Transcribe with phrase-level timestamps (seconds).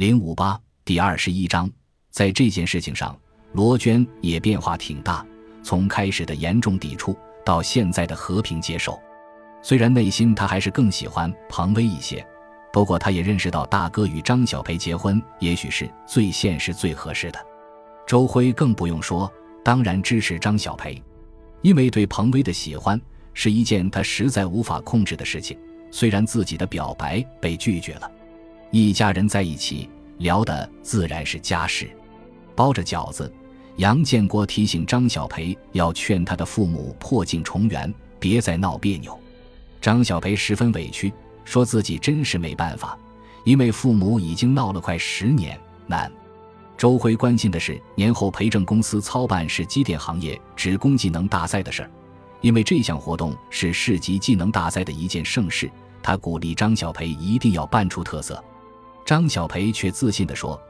[0.00, 1.70] 零五八第二十一章，
[2.10, 3.14] 在这件事情上，
[3.52, 5.22] 罗娟也变化挺大，
[5.62, 8.98] 从开始的严重抵触到现在的和平接受。
[9.60, 12.26] 虽然内心她还是更喜欢彭威一些，
[12.72, 17.38] 不过她也认识到大哥与张小培结婚也许是最现实、最合适的。
[18.06, 19.30] 周辉更不用说，
[19.62, 20.98] 当然支持张小培，
[21.60, 22.98] 因为对彭威的喜欢
[23.34, 25.58] 是一件他实在无法控制的事情。
[25.90, 28.10] 虽然自己的表白被拒绝了。
[28.70, 31.90] 一家人在一起聊的自然是家事，
[32.54, 33.32] 包着饺子。
[33.76, 39.18] 杨建国提醒张小培要劝他的父母破镜重圆，别再闹别扭。
[39.80, 41.12] 张小培十分委屈，
[41.44, 42.98] 说自己真是没办法，
[43.44, 45.58] 因为父母已经闹了快十年。
[45.86, 46.10] 难。
[46.76, 51.90] 周辉关心的是年后培正公司操办市机电行业职工技能大赛的事儿，
[52.40, 55.70] 因为这项活动是市级技能大赛的一件盛事，
[56.02, 58.42] 他鼓励张小培一定要办出特色。
[59.04, 60.60] 张小培却自信地说：“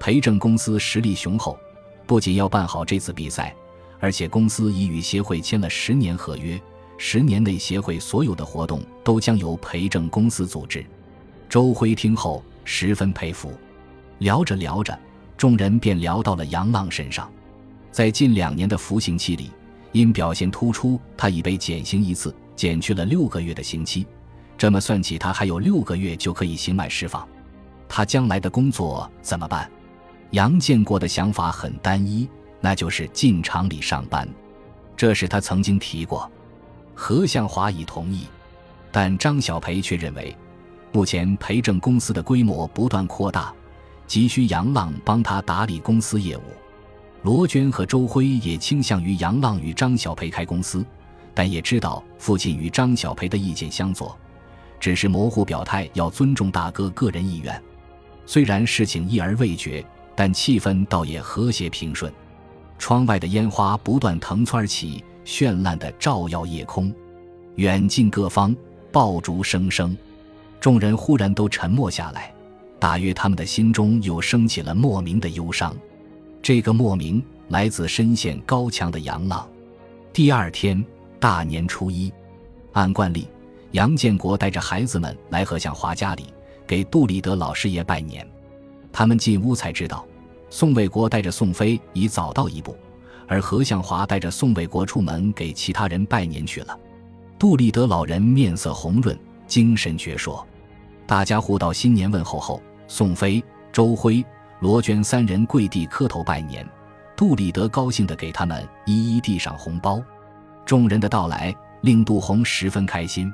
[0.00, 1.58] 培正公司实力雄厚，
[2.06, 3.54] 不仅要办好这次比赛，
[3.98, 6.60] 而且公司已与协会签了十年合约，
[6.96, 10.84] 十年内协会所有的活动都将由培正公司组织。”
[11.48, 13.52] 周辉听后十分佩服。
[14.18, 14.98] 聊着聊着，
[15.36, 17.30] 众人便聊到了杨浪身上。
[17.90, 19.50] 在近两年的服刑期里，
[19.92, 24.06] 因表现突出，他已被减刑一次，减去了六个月的刑期。
[24.56, 27.26] 这么算起，他还有六个月就可以刑满释放。
[27.92, 29.68] 他将来的工作怎么办？
[30.30, 32.28] 杨建国的想法很单一，
[32.60, 34.26] 那就是进厂里上班。
[34.96, 36.30] 这是他曾经提过，
[36.94, 38.28] 何向华已同意，
[38.92, 40.36] 但张小培却认为，
[40.92, 43.52] 目前培正公司的规模不断扩大，
[44.06, 46.42] 急需杨浪帮他打理公司业务。
[47.22, 50.86] 罗娟和周辉也倾向于杨浪与张小培开公司，
[51.34, 54.16] 但也知道父亲与张小培的意见相左，
[54.78, 57.60] 只是模糊表态要尊重大哥个人意愿。
[58.30, 62.12] 虽然事情一而未决，但气氛倒也和谐平顺。
[62.78, 66.94] 窗外的烟花不断腾窜起，绚烂的照耀夜空。
[67.56, 68.54] 远近各方
[68.92, 69.98] 爆竹声声，
[70.60, 72.32] 众人忽然都沉默下来，
[72.78, 75.76] 大约他们的心中又升起了莫名的忧伤。
[76.40, 79.44] 这个莫名来自深陷高墙的杨浪。
[80.12, 80.80] 第二天，
[81.18, 82.12] 大年初一，
[82.74, 83.26] 按惯例，
[83.72, 86.26] 杨建国带着孩子们来何向华家里。
[86.70, 88.24] 给杜立德老师爷拜年，
[88.92, 90.06] 他们进屋才知道，
[90.50, 92.76] 宋卫国带着宋飞已早到一步，
[93.26, 96.78] 而何向华带着宋卫国出门给其他人拜年去了。
[97.40, 100.44] 杜立德老人面色红润，精神矍铄。
[101.08, 103.42] 大家互道新年问候后，宋飞、
[103.72, 104.24] 周辉、
[104.60, 106.64] 罗娟三人跪地磕头拜年。
[107.16, 110.00] 杜立德高兴地给他们一一递上红包。
[110.64, 113.28] 众人的到来令杜红十分开心。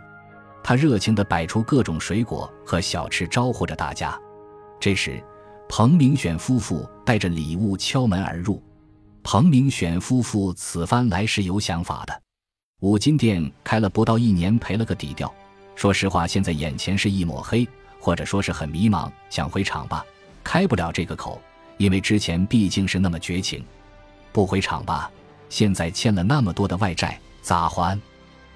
[0.68, 4.18] 他热情地摆出各种水果和小吃，招呼着大家。
[4.80, 5.22] 这时，
[5.68, 8.60] 彭明选夫妇带着礼物敲门而入。
[9.22, 12.22] 彭明选夫妇此番来是有想法的。
[12.80, 15.32] 五金店开了不到一年，赔了个底掉。
[15.76, 17.64] 说实话，现在眼前是一抹黑，
[18.00, 20.04] 或者说是很迷茫，想回厂吧，
[20.42, 21.40] 开不了这个口，
[21.76, 23.64] 因为之前毕竟是那么绝情。
[24.32, 25.08] 不回厂吧，
[25.48, 27.96] 现在欠了那么多的外债，咋还？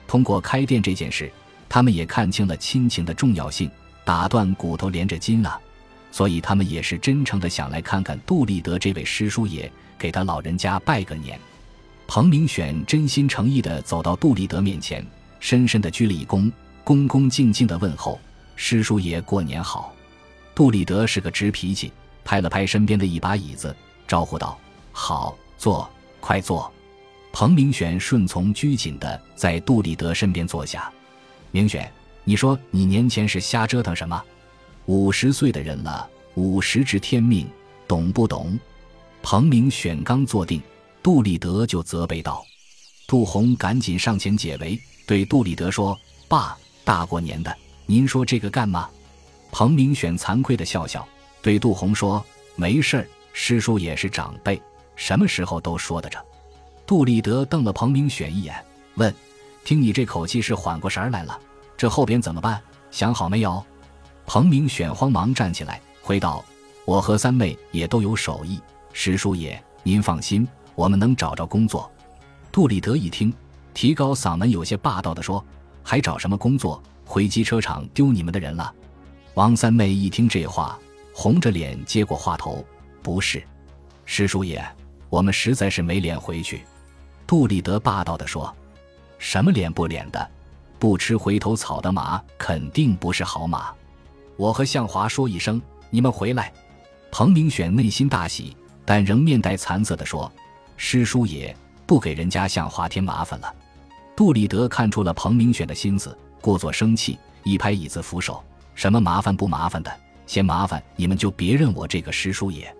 [0.09, 1.31] 通过开店这件事。
[1.70, 3.70] 他们也看清了亲情的重要性，
[4.04, 5.58] 打断骨头连着筋啊，
[6.10, 11.38] 所以他们也是真诚的想来看看杜立德这位师叔爷，给他老人家拜个年。
[12.08, 15.06] 彭明选真心诚意的走到杜立德面前，
[15.38, 16.50] 深深的鞠了一躬，
[16.82, 18.20] 恭恭敬敬的问候
[18.56, 19.94] ：“师叔爷过年好。”
[20.52, 21.92] 杜立德是个直脾气，
[22.25, 23.75] 拍了拍身边的一把椅子，
[24.08, 24.58] 招呼道
[24.91, 25.88] ：“好，坐，
[26.19, 26.70] 快坐。”
[27.32, 30.92] 彭明选顺从拘谨的在杜立德身边坐下。
[31.53, 31.91] 明选，
[32.25, 34.22] 你说你年前是瞎折腾什么？
[34.87, 37.49] 五十岁的人了，五十知天命，
[37.88, 38.59] 懂不懂？
[39.22, 40.62] 彭明选刚坐定，
[41.03, 42.44] 杜立德就责备道。
[43.06, 47.55] 杜红赶紧上前解围，对杜立德说：“爸，大过年的，
[47.87, 48.88] 您说这个干嘛？”
[49.50, 51.06] 彭明选惭愧的笑笑，
[51.43, 52.25] 对杜红说
[52.55, 54.61] ：“没事儿，师叔也是长辈，
[54.94, 56.25] 什么时候都说得着。”
[56.87, 58.55] 杜立德瞪了彭明选一眼，
[58.94, 59.12] 问。
[59.65, 61.39] 听你这口气是缓过神来了，
[61.77, 62.61] 这后边怎么办？
[62.91, 63.65] 想好没有？
[64.27, 66.45] 彭明选慌忙站起来回道
[66.85, 68.61] ：“我和三妹也都有手艺，
[68.93, 71.91] 石叔爷您放心，我们能找着工作。”
[72.51, 73.33] 杜立德一听，
[73.75, 75.45] 提高嗓门，有些霸道的说
[75.85, 76.83] ：“还找什么工作？
[77.05, 78.75] 回机车厂丢你们的人了？”
[79.35, 80.79] 王三妹一听这话，
[81.15, 82.65] 红着脸接过话头
[83.03, 83.43] ：“不是，
[84.05, 84.65] 师叔爷，
[85.09, 86.62] 我们实在是没脸回去。”
[87.27, 88.53] 杜立德霸道的说。
[89.20, 90.28] 什么脸不脸的，
[90.78, 93.70] 不吃回头草的马肯定不是好马。
[94.37, 96.50] 我和向华说一声，你们回来。
[97.12, 100.32] 彭明选内心大喜，但仍面带惭色地说
[100.78, 101.55] ：“师叔也
[101.87, 103.55] 不给人家向华添麻烦了。”
[104.17, 108.43] 杜立德看出了彭明选的心思，故作生气，一拍椅子扶手
[108.75, 109.94] ：“什么麻烦不麻烦的？
[110.26, 112.75] 嫌麻烦，你们就别认我这个师叔爷。”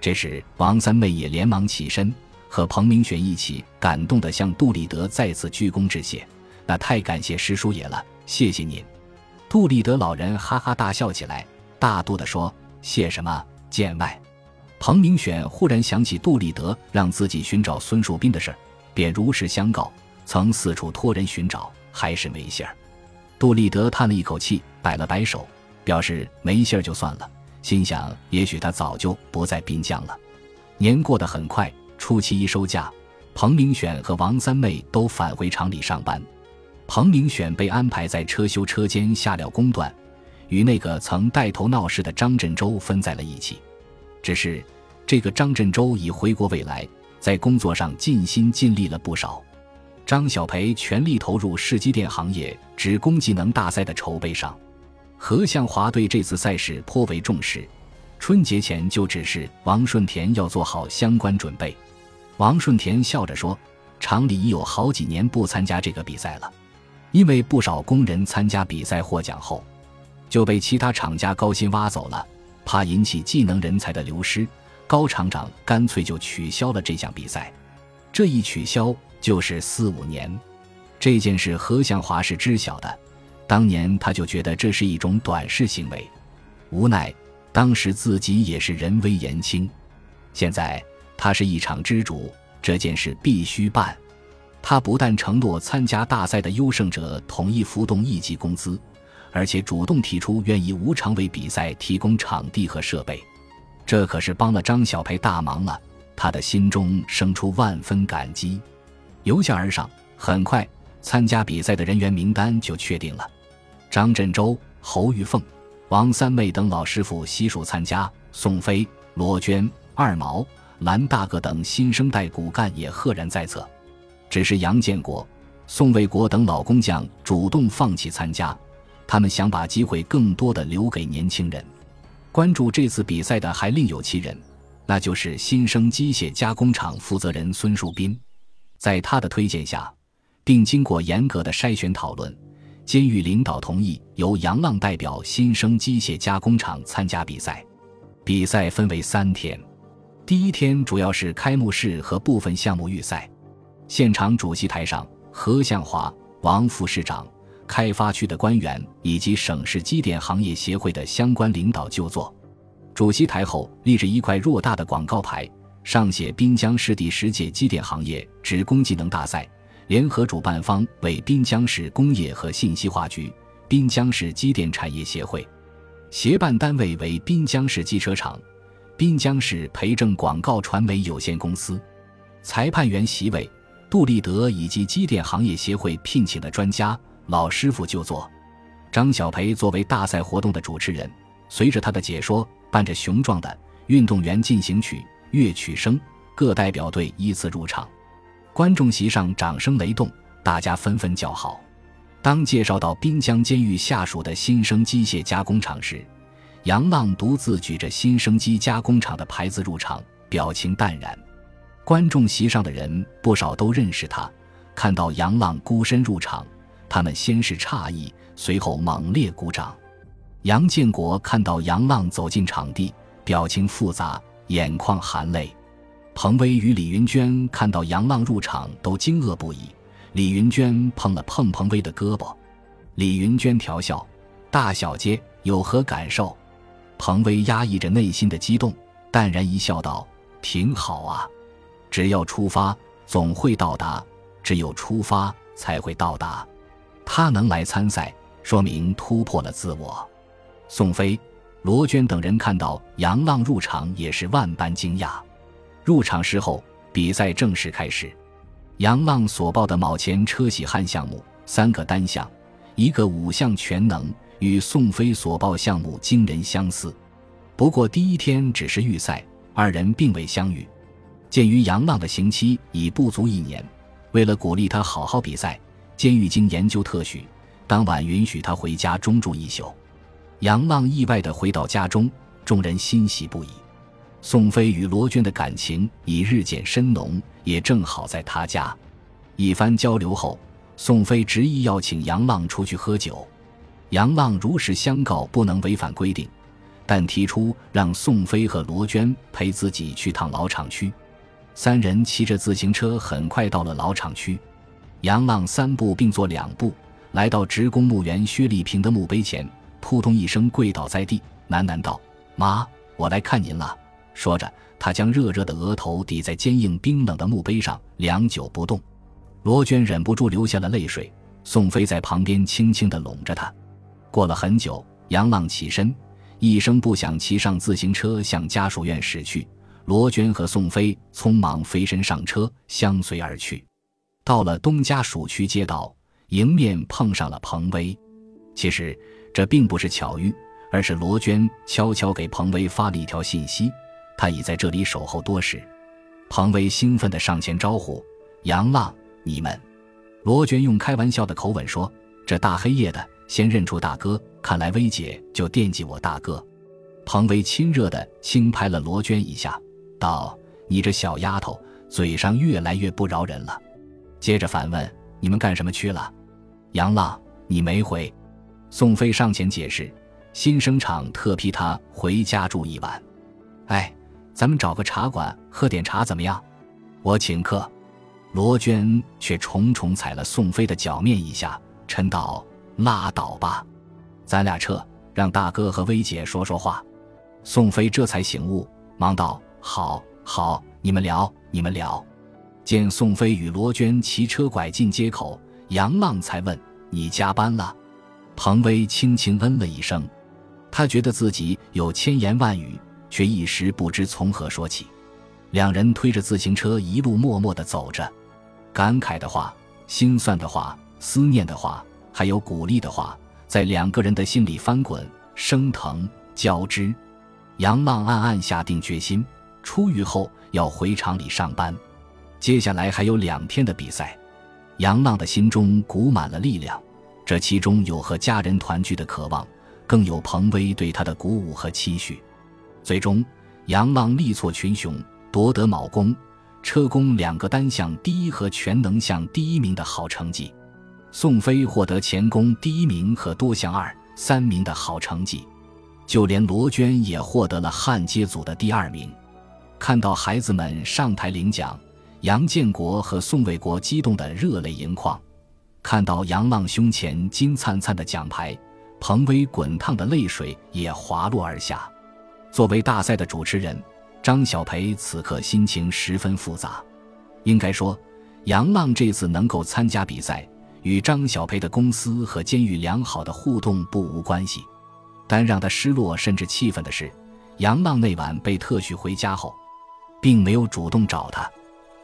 [0.00, 2.12] 这时，王三妹也连忙起身，
[2.56, 6.26] 和彭明选一起感动地向杜立德再次鞠躬致谢
[6.64, 8.82] ：“那太感谢师叔爷了，谢谢您。”
[9.46, 11.46] 杜立德老人哈哈大笑起来，
[11.78, 12.50] 大度地说
[12.80, 14.18] ：“谢什么？”见外，
[14.80, 18.56] 彭明选忽然想起杜立德让自己寻找孙树斌的事儿，
[18.94, 19.92] 便如实相告，
[20.24, 22.74] 曾四处托人寻找，还是没信儿。
[23.38, 25.46] 杜立德叹了一口气，摆了摆手，
[25.84, 27.30] 表示没信儿就算了，
[27.60, 30.16] 心想也许他早就不在滨江了。
[30.78, 31.70] 年过得很快，
[32.06, 32.88] 初七一收假，
[33.34, 36.22] 彭明选和王三妹都返回厂里上班，
[36.86, 39.92] 彭明选被安排在车修车间下了工段。
[40.46, 43.58] 与那个曾带头闹事的张振洲分在了一起，
[44.22, 44.64] 只是
[45.04, 46.86] 这个张振洲已回国未来，
[47.18, 49.42] 在工作上尽心尽力了不少。
[50.06, 54.56] 张小培全力投入市机电行业职工技能大赛的筹备上，
[55.16, 57.68] 何向华对这次赛事颇为重视，
[58.20, 61.76] 春节前就指示王顺田要做好相关准备。
[62.38, 63.58] 王顺田笑着说
[63.98, 66.52] ：“厂里已有好几年不参加这个比赛了，
[67.12, 69.64] 因为不少工人参加比赛获奖后。”
[70.28, 72.26] 就被其他厂家高薪挖走了，
[72.64, 74.46] 怕引起技能人才的流失，
[74.86, 77.52] 高厂长干脆就取消了这项比赛。
[78.12, 80.28] 这一取消就是四五年。
[80.98, 82.98] 这件事何向华是知晓的，
[83.46, 86.10] 当年他就觉得这是一种短视行为，
[86.70, 87.14] 无奈
[87.52, 89.70] 当时自己也是人微言轻。
[90.34, 90.82] 现在
[91.26, 92.32] 他是一场之主，
[92.62, 93.96] 这件事必须办。
[94.62, 98.80] 他不但承诺参加大赛的优胜者统一浮动一级工资。
[99.32, 103.20] 而且主动提出愿意无偿为比赛提供场地和设备，
[103.84, 105.80] 这可是帮了张小培大忙了。
[106.14, 108.60] 他的心中生出万分感激，
[109.24, 110.64] 由下而上，很快
[111.02, 113.28] 参加比赛的人员名单就确定了：
[113.90, 115.42] 张振洲、侯玉凤、
[115.88, 120.46] 王三妹等老师傅悉数参加，宋飞、罗娟、二毛、
[120.80, 123.66] 蓝大哥等新生代骨干也赫然在侧。
[124.28, 125.26] 只是杨建国、
[125.66, 128.56] 宋卫国等老工匠主动放弃参加。
[129.06, 131.64] 他们想把机会更多的留给年轻人。
[132.32, 134.36] 关注这次比赛的还另有其人，
[134.84, 138.18] 那就是新生机械加工厂负责人孙树斌。
[138.78, 139.90] 在他的推荐下，
[140.44, 142.36] 并经过严格的筛选讨论，
[142.84, 147.64] 监狱领导同意由杨浪代表新生机械加工厂参加比赛。
[148.24, 149.58] 比赛分为三天，
[150.26, 153.30] 第一天主要是开幕式和部分项目预赛。
[153.86, 156.12] 现场主席台上，何向华、
[156.42, 157.24] 王副市长。
[157.64, 162.34] 开发区的官员以及省市机电行业协会的相关领导就座，
[162.92, 165.48] 主席台后立着一块偌大的广告牌，
[165.84, 169.48] 上写“滨江市第十届机电行业职工技能大赛”，
[169.86, 173.32] 联合主办方为滨江市工业和信息化局、
[173.68, 175.46] 滨江市机电产业协会，
[176.10, 178.40] 协办单位为滨江市机车厂、
[178.96, 181.78] 滨江市培正广告传媒有限公司。
[182.42, 183.48] 裁判员席位，
[183.90, 186.98] 杜立德以及机电行业协会聘请的专家。
[187.26, 188.30] 老师傅就座，
[188.90, 191.10] 张小培作为大赛活动的主持人，
[191.48, 193.58] 随着他的解说，伴着雄壮的
[193.88, 196.00] 运动员进行曲、乐曲声，
[196.34, 197.86] 各代表队依次入场。
[198.54, 200.10] 观众席上掌声雷动，
[200.42, 201.60] 大家纷纷叫好。
[202.22, 206.02] 当介绍到滨江监狱下属的新生机械加工厂时，
[206.66, 211.16] 杨浪独自举着新生机加工厂的牌子入场，表情淡然。
[211.84, 214.28] 观众席上的人不少都认识他，
[214.74, 216.44] 看到杨浪孤身入场。
[216.88, 219.76] 他们先是诧异，随后猛烈鼓掌。
[220.42, 222.92] 杨建国看到杨浪走进场地，
[223.22, 225.54] 表情复杂，眼眶含泪。
[226.16, 229.70] 彭威与李云娟看到杨浪入场，都惊愕不已。
[230.14, 232.34] 李云娟碰了碰彭威的胳膊，
[232.96, 234.04] 李云娟调笑
[234.50, 236.36] ：“大小姐有何感受？”
[236.98, 238.74] 彭威压抑着内心的激动，
[239.10, 240.06] 淡然一笑，道
[240.42, 241.28] ：“挺好啊，
[241.90, 242.76] 只要出发，
[243.06, 244.04] 总会到达；
[244.42, 246.46] 只有出发，才会到达。”
[247.04, 248.12] 他能来参赛，
[248.42, 250.06] 说明突破了自我。
[250.68, 251.18] 宋飞、
[251.62, 255.10] 罗娟等人看到杨浪入场，也是万般惊讶。
[255.84, 256.62] 入场时候，
[256.92, 258.12] 比赛正式开始。
[258.78, 262.28] 杨浪所报的卯前车铣焊项目，三个单项，
[262.74, 266.94] 一个五项全能，与宋飞所报项目惊人相似。
[267.56, 269.24] 不过第一天只是预赛，
[269.54, 270.66] 二人并未相遇。
[271.30, 273.64] 鉴于杨浪的刑期已不足一年，
[274.12, 275.58] 为了鼓励他好好比赛。
[275.96, 277.24] 监狱经研究特许，
[277.66, 279.72] 当晚允许他回家中住一宿。
[280.40, 282.10] 杨浪意外地回到家中，
[282.44, 283.48] 众人欣喜不已。
[284.20, 288.76] 宋飞与罗娟的感情已日渐深浓，也正好在他家。
[289.36, 290.38] 一番交流后，
[290.76, 293.26] 宋飞执意要请杨浪出去喝酒。
[293.90, 296.28] 杨浪如实相告，不能违反规定，
[296.84, 300.92] 但提出让宋飞和罗娟陪自己去趟老厂区。
[301.54, 304.38] 三人骑着自行车，很快到了老厂区。
[305.02, 306.72] 杨浪三步并作两步，
[307.12, 309.48] 来到职工墓园薛丽萍的墓碑前，
[309.80, 312.00] 扑通一声跪倒在地，喃喃道
[312.34, 312.66] ：“妈，
[312.96, 313.76] 我来看您了。”
[314.12, 318.80] 说着，他将热热的额头抵在坚硬冰冷的墓碑上，良久不动。
[319.44, 321.12] 罗娟忍不住流下了泪水。
[321.44, 323.54] 宋飞在旁边轻轻地拢着她。
[324.16, 325.94] 过了很久，杨浪起身，
[326.38, 329.46] 一声不响骑上自行车向家属院驶去。
[329.84, 333.62] 罗娟和宋飞匆忙飞身上车，相随而去。
[334.24, 335.94] 到了东家属区街道，
[336.28, 337.94] 迎面碰上了彭威。
[338.54, 338.98] 其实
[339.34, 340.34] 这并不是巧遇，
[340.72, 343.70] 而是罗娟悄悄给彭威发了一条信息：
[344.16, 345.62] 他已在这里守候多时。
[346.30, 348.02] 彭威兴奋地上前招呼
[348.44, 348.94] ：“杨浪，
[349.24, 349.60] 你们。”
[350.24, 351.92] 罗娟用开玩笑的口吻说
[352.26, 356.44] ：“这大黑夜的，先认出大哥，看来薇姐就惦记我大哥。”
[357.06, 359.60] 彭威亲热地轻拍了罗娟一下。
[359.98, 363.60] 道：“你这小丫头，嘴上越来越不饶人了。”
[364.20, 366.12] 接着反问：“你们干什么去了？”
[366.72, 368.12] 杨浪，你没回。
[368.70, 369.92] 宋飞上前解释
[370.34, 373.02] ：“新生厂特批他回家住一晚。”
[373.68, 373.94] 哎，
[374.34, 376.42] 咱们找个茶馆喝点茶怎么样？
[377.02, 377.70] 我请客。
[378.32, 382.44] 罗娟却重重踩了宋飞的脚面一下，嗔道
[382.76, 383.64] ：“拉倒吧，
[384.24, 386.82] 咱俩撤，让大哥和薇姐说说话。”
[387.44, 388.68] 宋飞这才醒悟，
[388.98, 389.40] 忙道。
[389.60, 392.04] 好好，你们聊，你们聊。
[392.64, 396.58] 见宋飞与罗娟骑车拐进街口，杨浪才问
[396.90, 397.74] ：“你加班了？”
[398.36, 400.08] 彭威轻轻嗯了一声，
[400.70, 402.78] 他觉得自己有千言万语，
[403.08, 404.86] 却一时不知从何说起。
[405.52, 408.08] 两人推着自行车，一路默默地走着，
[408.72, 409.54] 感慨的话、
[409.86, 411.84] 心酸的话、思念的话，
[412.18, 413.14] 还有鼓励的话，
[413.46, 416.94] 在两个人的心里翻滚、升腾、交织。
[417.58, 419.22] 杨浪暗暗下定决心。
[419.62, 421.76] 出狱后要回厂里上班，
[422.40, 424.18] 接下来还有两天的比赛。
[424.78, 426.82] 杨浪的心中鼓满了力量，
[427.26, 429.46] 这其中有和家人团聚的渴望，
[429.86, 432.22] 更有彭威对他的鼓舞和期许。
[432.82, 433.22] 最终，
[433.66, 434.98] 杨浪力挫群雄，
[435.30, 436.16] 夺得铆工、
[436.62, 440.54] 车工两个单项第一和全能项第一名的好成绩。
[441.18, 445.48] 宋飞获得钳工第一名和多项二、三名的好成绩，
[446.06, 449.10] 就连罗娟也获得了焊接组的第二名。
[449.78, 451.80] 看到孩子们上台领奖，
[452.20, 455.18] 杨建国和宋卫国激动得热泪盈眶；
[455.82, 458.54] 看到杨浪胸前金灿灿的奖牌，
[459.00, 461.90] 彭威滚烫的泪水也滑落而下。
[462.52, 463.82] 作为大赛的主持人，
[464.22, 466.84] 张小培此刻心情十分复杂。
[467.44, 467.98] 应该说，
[468.44, 470.46] 杨浪这次能够参加比赛，
[470.86, 474.64] 与张小培的公司和监狱良好的互动不无关系。
[475.26, 477.12] 但让他失落甚至气愤的是，
[477.56, 479.52] 杨浪那晚被特许回家后。
[480.20, 481.48] 并没有主动找他，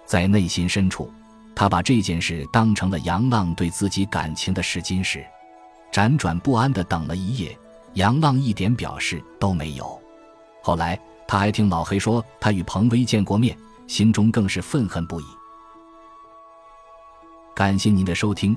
[0.04, 1.10] 在内心深处，
[1.56, 5.24] 他把这件事当成了杨浪对自己感情的试金石，
[5.90, 7.58] 辗转不安地等了一夜，
[7.94, 10.00] 杨浪一点表示都没有。
[10.62, 10.96] 后来
[11.26, 13.56] 他还听老黑说他与彭威见过面，
[13.88, 15.24] 心中更是愤恨不已。
[17.54, 18.56] 感谢您的收听，